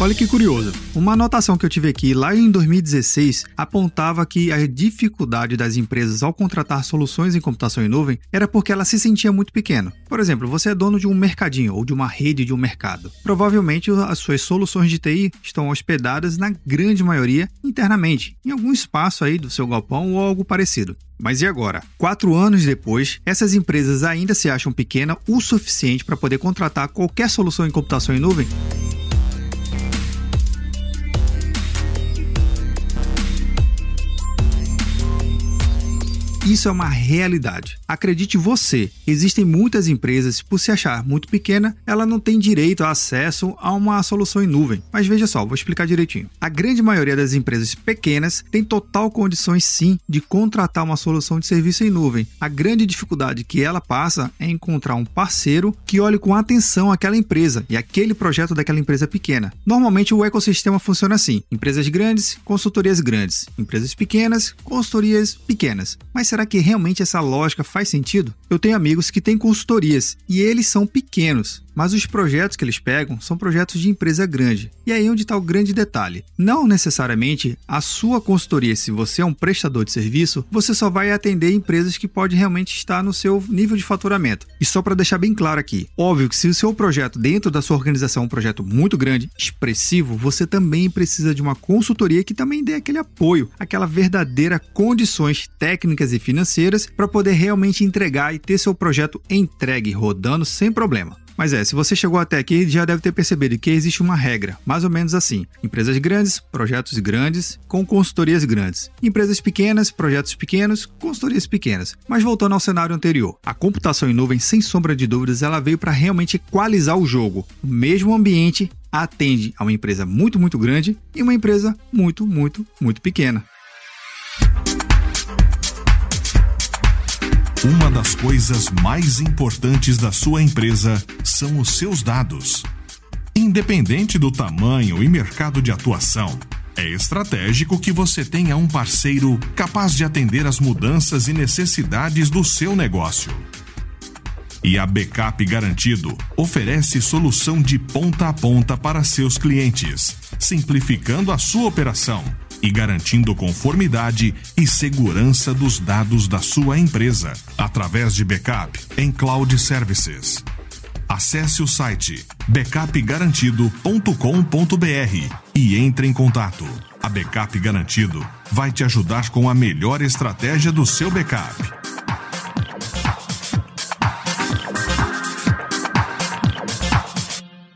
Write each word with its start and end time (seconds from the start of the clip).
Olha 0.00 0.14
que 0.14 0.28
curioso. 0.28 0.70
Uma 0.94 1.14
anotação 1.14 1.58
que 1.58 1.66
eu 1.66 1.68
tive 1.68 1.88
aqui 1.88 2.14
lá 2.14 2.32
em 2.32 2.52
2016 2.52 3.46
apontava 3.56 4.24
que 4.24 4.52
a 4.52 4.64
dificuldade 4.64 5.56
das 5.56 5.76
empresas 5.76 6.22
ao 6.22 6.32
contratar 6.32 6.84
soluções 6.84 7.34
em 7.34 7.40
computação 7.40 7.84
em 7.84 7.88
nuvem 7.88 8.16
era 8.32 8.46
porque 8.46 8.70
ela 8.70 8.84
se 8.84 8.96
sentia 8.96 9.32
muito 9.32 9.52
pequena. 9.52 9.92
Por 10.08 10.20
exemplo, 10.20 10.46
você 10.46 10.70
é 10.70 10.74
dono 10.74 11.00
de 11.00 11.08
um 11.08 11.14
mercadinho 11.14 11.74
ou 11.74 11.84
de 11.84 11.92
uma 11.92 12.06
rede 12.06 12.44
de 12.44 12.54
um 12.54 12.56
mercado. 12.56 13.10
Provavelmente 13.24 13.90
as 13.90 14.20
suas 14.20 14.40
soluções 14.40 14.88
de 14.88 15.00
TI 15.00 15.32
estão 15.42 15.68
hospedadas 15.68 16.38
na 16.38 16.54
grande 16.64 17.02
maioria 17.02 17.50
internamente, 17.64 18.36
em 18.46 18.52
algum 18.52 18.72
espaço 18.72 19.24
aí 19.24 19.36
do 19.36 19.50
seu 19.50 19.66
galpão 19.66 20.14
ou 20.14 20.20
algo 20.20 20.44
parecido. 20.44 20.96
Mas 21.20 21.42
e 21.42 21.46
agora? 21.46 21.82
Quatro 21.98 22.36
anos 22.36 22.64
depois, 22.64 23.20
essas 23.26 23.52
empresas 23.52 24.04
ainda 24.04 24.32
se 24.32 24.48
acham 24.48 24.70
pequenas 24.70 25.16
o 25.26 25.40
suficiente 25.40 26.04
para 26.04 26.16
poder 26.16 26.38
contratar 26.38 26.86
qualquer 26.86 27.28
solução 27.28 27.66
em 27.66 27.70
computação 27.72 28.14
em 28.14 28.20
nuvem? 28.20 28.46
Isso 36.48 36.66
é 36.66 36.70
uma 36.70 36.88
realidade. 36.88 37.76
Acredite 37.86 38.38
você, 38.38 38.90
existem 39.06 39.44
muitas 39.44 39.86
empresas, 39.86 40.40
por 40.40 40.58
se 40.58 40.70
achar 40.70 41.06
muito 41.06 41.28
pequena, 41.28 41.76
ela 41.86 42.06
não 42.06 42.18
tem 42.18 42.38
direito 42.38 42.82
a 42.82 42.90
acesso 42.90 43.54
a 43.58 43.70
uma 43.74 44.02
solução 44.02 44.42
em 44.42 44.46
nuvem. 44.46 44.82
Mas 44.90 45.06
veja 45.06 45.26
só, 45.26 45.44
vou 45.44 45.54
explicar 45.54 45.86
direitinho. 45.86 46.30
A 46.40 46.48
grande 46.48 46.80
maioria 46.80 47.14
das 47.14 47.34
empresas 47.34 47.74
pequenas 47.74 48.42
tem 48.50 48.64
total 48.64 49.10
condições 49.10 49.62
sim 49.62 50.00
de 50.08 50.22
contratar 50.22 50.84
uma 50.84 50.96
solução 50.96 51.38
de 51.38 51.46
serviço 51.46 51.84
em 51.84 51.90
nuvem. 51.90 52.26
A 52.40 52.48
grande 52.48 52.86
dificuldade 52.86 53.44
que 53.44 53.62
ela 53.62 53.78
passa 53.78 54.30
é 54.40 54.48
encontrar 54.48 54.94
um 54.94 55.04
parceiro 55.04 55.76
que 55.84 56.00
olhe 56.00 56.18
com 56.18 56.34
atenção 56.34 56.90
aquela 56.90 57.16
empresa 57.16 57.62
e 57.68 57.76
aquele 57.76 58.14
projeto 58.14 58.54
daquela 58.54 58.80
empresa 58.80 59.06
pequena. 59.06 59.52
Normalmente 59.66 60.14
o 60.14 60.24
ecossistema 60.24 60.78
funciona 60.78 61.16
assim: 61.16 61.42
empresas 61.52 61.86
grandes, 61.88 62.38
consultorias 62.42 63.00
grandes, 63.00 63.46
empresas 63.58 63.94
pequenas, 63.94 64.54
consultorias 64.64 65.34
pequenas. 65.34 65.98
Mas 66.14 66.26
será 66.37 66.37
será 66.38 66.46
que 66.46 66.58
realmente 66.58 67.02
essa 67.02 67.20
lógica 67.20 67.64
faz 67.64 67.88
sentido? 67.88 68.32
Eu 68.48 68.60
tenho 68.60 68.76
amigos 68.76 69.10
que 69.10 69.20
têm 69.20 69.36
consultorias 69.36 70.16
e 70.28 70.40
eles 70.40 70.68
são 70.68 70.86
pequenos, 70.86 71.64
mas 71.78 71.92
os 71.92 72.06
projetos 72.06 72.56
que 72.56 72.64
eles 72.64 72.80
pegam 72.80 73.20
são 73.20 73.38
projetos 73.38 73.80
de 73.80 73.88
empresa 73.88 74.26
grande. 74.26 74.68
E 74.84 74.90
aí 74.90 75.08
onde 75.08 75.22
está 75.22 75.36
o 75.36 75.40
grande 75.40 75.72
detalhe. 75.72 76.24
Não 76.36 76.66
necessariamente 76.66 77.56
a 77.68 77.80
sua 77.80 78.20
consultoria, 78.20 78.74
se 78.74 78.90
você 78.90 79.22
é 79.22 79.24
um 79.24 79.32
prestador 79.32 79.84
de 79.84 79.92
serviço, 79.92 80.44
você 80.50 80.74
só 80.74 80.90
vai 80.90 81.12
atender 81.12 81.52
empresas 81.52 81.96
que 81.96 82.08
pode 82.08 82.34
realmente 82.34 82.74
estar 82.74 83.00
no 83.00 83.12
seu 83.12 83.40
nível 83.48 83.76
de 83.76 83.84
faturamento. 83.84 84.44
E 84.60 84.64
só 84.64 84.82
para 84.82 84.96
deixar 84.96 85.18
bem 85.18 85.32
claro 85.32 85.60
aqui, 85.60 85.86
óbvio 85.96 86.28
que 86.28 86.34
se 86.34 86.48
o 86.48 86.54
seu 86.54 86.74
projeto 86.74 87.16
dentro 87.16 87.48
da 87.48 87.62
sua 87.62 87.76
organização 87.76 88.24
é 88.24 88.26
um 88.26 88.28
projeto 88.28 88.64
muito 88.64 88.98
grande, 88.98 89.30
expressivo, 89.38 90.16
você 90.16 90.48
também 90.48 90.90
precisa 90.90 91.32
de 91.32 91.40
uma 91.40 91.54
consultoria 91.54 92.24
que 92.24 92.34
também 92.34 92.64
dê 92.64 92.74
aquele 92.74 92.98
apoio, 92.98 93.52
aquela 93.56 93.86
verdadeira 93.86 94.58
condições 94.58 95.48
técnicas 95.60 96.12
e 96.12 96.18
financeiras 96.18 96.86
para 96.86 97.06
poder 97.06 97.34
realmente 97.34 97.84
entregar 97.84 98.34
e 98.34 98.40
ter 98.40 98.58
seu 98.58 98.74
projeto 98.74 99.22
entregue 99.30 99.92
rodando 99.92 100.44
sem 100.44 100.72
problema. 100.72 101.27
Mas 101.38 101.52
é, 101.52 101.64
se 101.64 101.76
você 101.76 101.94
chegou 101.94 102.18
até 102.18 102.36
aqui, 102.36 102.68
já 102.68 102.84
deve 102.84 103.00
ter 103.00 103.12
percebido 103.12 103.56
que 103.56 103.70
existe 103.70 104.02
uma 104.02 104.16
regra, 104.16 104.58
mais 104.66 104.82
ou 104.82 104.90
menos 104.90 105.14
assim: 105.14 105.46
empresas 105.62 105.96
grandes, 105.98 106.40
projetos 106.40 106.98
grandes, 106.98 107.60
com 107.68 107.86
consultorias 107.86 108.44
grandes. 108.44 108.90
Empresas 109.00 109.40
pequenas, 109.40 109.92
projetos 109.92 110.34
pequenos, 110.34 110.84
consultorias 110.84 111.46
pequenas. 111.46 111.96
Mas 112.08 112.24
voltando 112.24 112.54
ao 112.54 112.60
cenário 112.60 112.94
anterior, 112.94 113.38
a 113.46 113.54
computação 113.54 114.10
em 114.10 114.14
nuvem, 114.14 114.40
sem 114.40 114.60
sombra 114.60 114.96
de 114.96 115.06
dúvidas, 115.06 115.40
ela 115.40 115.60
veio 115.60 115.78
para 115.78 115.92
realmente 115.92 116.34
equalizar 116.34 116.98
o 116.98 117.06
jogo. 117.06 117.46
O 117.62 117.68
mesmo 117.68 118.12
ambiente 118.12 118.68
atende 118.90 119.54
a 119.56 119.62
uma 119.62 119.72
empresa 119.72 120.04
muito, 120.04 120.40
muito 120.40 120.58
grande 120.58 120.98
e 121.14 121.22
uma 121.22 121.34
empresa 121.34 121.76
muito, 121.92 122.26
muito, 122.26 122.66
muito 122.80 123.00
pequena. 123.00 123.44
Uma 127.64 127.90
das 127.90 128.14
coisas 128.14 128.70
mais 128.70 129.18
importantes 129.18 129.96
da 129.98 130.12
sua 130.12 130.40
empresa 130.40 131.02
são 131.24 131.58
os 131.58 131.70
seus 131.70 132.04
dados. 132.04 132.62
Independente 133.34 134.16
do 134.16 134.30
tamanho 134.30 135.02
e 135.02 135.08
mercado 135.08 135.60
de 135.60 135.72
atuação, 135.72 136.38
é 136.76 136.88
estratégico 136.88 137.76
que 137.76 137.90
você 137.90 138.24
tenha 138.24 138.56
um 138.56 138.68
parceiro 138.68 139.40
capaz 139.56 139.94
de 139.94 140.04
atender 140.04 140.46
às 140.46 140.60
mudanças 140.60 141.26
e 141.26 141.32
necessidades 141.32 142.30
do 142.30 142.44
seu 142.44 142.76
negócio. 142.76 143.32
E 144.62 144.78
a 144.78 144.86
Backup 144.86 145.44
Garantido 145.44 146.16
oferece 146.36 147.02
solução 147.02 147.60
de 147.60 147.76
ponta 147.76 148.28
a 148.28 148.32
ponta 148.32 148.76
para 148.76 149.02
seus 149.02 149.36
clientes, 149.36 150.16
simplificando 150.38 151.32
a 151.32 151.38
sua 151.38 151.66
operação 151.66 152.22
e 152.62 152.70
garantindo 152.70 153.34
conformidade 153.34 154.34
e 154.56 154.66
segurança 154.66 155.52
dos 155.54 155.78
dados 155.78 156.26
da 156.28 156.40
sua 156.40 156.78
empresa 156.78 157.32
através 157.56 158.14
de 158.14 158.24
backup 158.24 158.78
em 158.96 159.12
cloud 159.12 159.58
services. 159.58 160.42
Acesse 161.08 161.62
o 161.62 161.66
site 161.66 162.26
backupgarantido.com.br 162.46 165.36
e 165.54 165.76
entre 165.76 166.06
em 166.06 166.12
contato. 166.12 166.66
A 167.02 167.08
Backup 167.08 167.58
Garantido 167.58 168.22
vai 168.52 168.70
te 168.70 168.84
ajudar 168.84 169.30
com 169.30 169.48
a 169.48 169.54
melhor 169.54 170.02
estratégia 170.02 170.70
do 170.70 170.84
seu 170.84 171.10
backup 171.10 171.77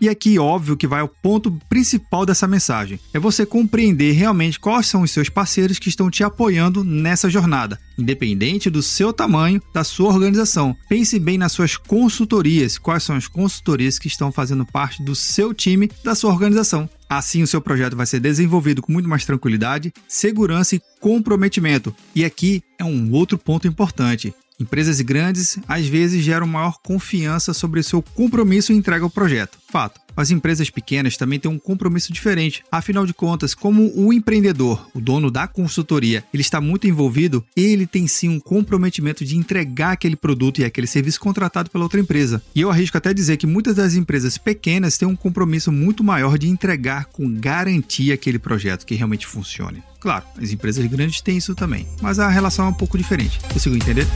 E 0.00 0.08
aqui, 0.08 0.38
óbvio, 0.38 0.78
que 0.78 0.86
vai 0.86 1.02
ao 1.02 1.08
ponto 1.08 1.52
principal 1.68 2.24
dessa 2.24 2.46
mensagem: 2.46 2.98
é 3.12 3.18
você 3.18 3.44
compreender 3.44 4.12
realmente 4.12 4.58
quais 4.58 4.86
são 4.86 5.02
os 5.02 5.10
seus 5.10 5.28
parceiros 5.28 5.78
que 5.78 5.90
estão 5.90 6.10
te 6.10 6.24
apoiando 6.24 6.82
nessa 6.82 7.28
jornada, 7.28 7.78
independente 7.98 8.70
do 8.70 8.82
seu 8.82 9.12
tamanho, 9.12 9.60
da 9.74 9.84
sua 9.84 10.08
organização. 10.08 10.74
Pense 10.88 11.18
bem 11.18 11.36
nas 11.36 11.52
suas 11.52 11.76
consultorias, 11.76 12.78
quais 12.78 13.02
são 13.02 13.14
as 13.14 13.28
consultorias 13.28 13.98
que 13.98 14.08
estão 14.08 14.32
fazendo 14.32 14.64
parte 14.64 15.02
do 15.02 15.14
seu 15.14 15.52
time, 15.52 15.90
da 16.02 16.14
sua 16.14 16.32
organização. 16.32 16.88
Assim, 17.08 17.42
o 17.42 17.46
seu 17.46 17.60
projeto 17.60 17.96
vai 17.96 18.06
ser 18.06 18.20
desenvolvido 18.20 18.80
com 18.80 18.92
muito 18.92 19.08
mais 19.08 19.24
tranquilidade, 19.24 19.92
segurança 20.06 20.76
e 20.76 20.82
comprometimento. 21.00 21.94
E 22.14 22.24
aqui 22.24 22.62
é 22.78 22.84
um 22.84 23.12
outro 23.12 23.36
ponto 23.36 23.66
importante. 23.66 24.32
Empresas 24.60 25.00
grandes 25.00 25.58
às 25.66 25.86
vezes 25.86 26.22
geram 26.22 26.46
maior 26.46 26.78
confiança 26.82 27.54
sobre 27.54 27.82
seu 27.82 28.02
compromisso 28.02 28.72
em 28.72 28.76
entrega 28.76 29.04
ao 29.04 29.10
projeto. 29.10 29.58
Fato. 29.70 30.00
As 30.16 30.30
empresas 30.30 30.68
pequenas 30.68 31.16
também 31.16 31.38
têm 31.38 31.50
um 31.50 31.58
compromisso 31.58 32.12
diferente. 32.12 32.62
Afinal 32.70 33.06
de 33.06 33.14
contas, 33.14 33.54
como 33.54 33.90
o 33.96 34.12
empreendedor, 34.12 34.86
o 34.92 35.00
dono 35.00 35.30
da 35.30 35.46
consultoria, 35.46 36.22
ele 36.34 36.42
está 36.42 36.60
muito 36.60 36.86
envolvido, 36.86 37.42
ele 37.56 37.86
tem 37.86 38.06
sim 38.06 38.28
um 38.28 38.40
comprometimento 38.40 39.24
de 39.24 39.36
entregar 39.36 39.92
aquele 39.92 40.16
produto 40.16 40.60
e 40.60 40.64
aquele 40.64 40.86
serviço 40.86 41.20
contratado 41.20 41.70
pela 41.70 41.84
outra 41.84 42.00
empresa. 42.00 42.42
E 42.54 42.60
eu 42.60 42.70
arrisco 42.70 42.98
até 42.98 43.14
dizer 43.14 43.38
que 43.38 43.46
muitas 43.46 43.76
das 43.76 43.94
empresas 43.94 44.36
pequenas 44.36 44.98
têm 44.98 45.08
um 45.08 45.16
compromisso 45.16 45.72
muito 45.72 46.04
maior 46.04 46.36
de 46.36 46.48
entregar 46.48 47.06
com 47.06 47.32
garantia 47.32 48.12
aquele 48.12 48.38
projeto 48.38 48.84
que 48.84 48.94
realmente 48.94 49.26
funcione. 49.26 49.82
Claro, 50.00 50.24
as 50.36 50.50
empresas 50.50 50.84
grandes 50.86 51.20
têm 51.20 51.36
isso 51.36 51.54
também, 51.54 51.86
mas 52.02 52.18
a 52.18 52.28
relação 52.28 52.66
é 52.66 52.68
um 52.68 52.74
pouco 52.74 52.98
diferente. 52.98 53.38
Consigo 53.52 53.76
entender? 53.76 54.06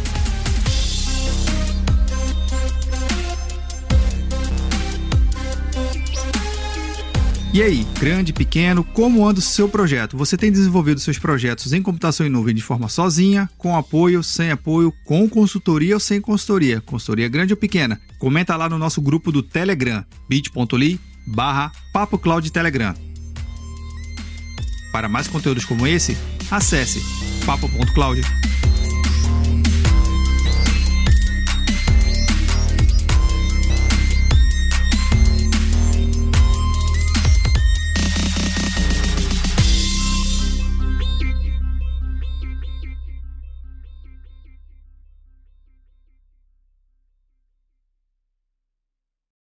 E 7.55 7.63
aí, 7.63 7.87
grande, 8.01 8.33
pequeno, 8.33 8.83
como 8.83 9.25
anda 9.25 9.39
o 9.39 9.43
seu 9.43 9.69
projeto? 9.69 10.17
Você 10.17 10.37
tem 10.37 10.51
desenvolvido 10.51 10.99
seus 10.99 11.21
projetos 11.21 11.73
em 11.73 11.81
computação 11.81 12.27
em 12.27 12.29
nuvem 12.29 12.53
de 12.53 12.61
forma 12.61 12.89
sozinha, 12.89 13.49
com 13.57 13.77
apoio, 13.77 14.25
sem 14.25 14.51
apoio, 14.51 14.93
com 15.05 15.29
consultoria 15.29 15.95
ou 15.95 16.01
sem 16.01 16.21
consultoria? 16.21 16.81
Consultoria 16.81 17.29
grande 17.29 17.53
ou 17.53 17.57
pequena? 17.57 18.01
Comenta 18.19 18.57
lá 18.57 18.69
no 18.69 18.77
nosso 18.77 19.01
grupo 19.01 19.31
do 19.31 19.41
Telegram, 19.41 20.05
bit.ly 20.29 20.99
barra 21.29 21.71
Telegram. 22.53 22.93
Para 24.91 25.09
mais 25.09 25.29
conteúdos 25.29 25.65
como 25.65 25.87
esse, 25.87 26.19
acesse 26.51 27.01
papo.cloud. 27.47 28.21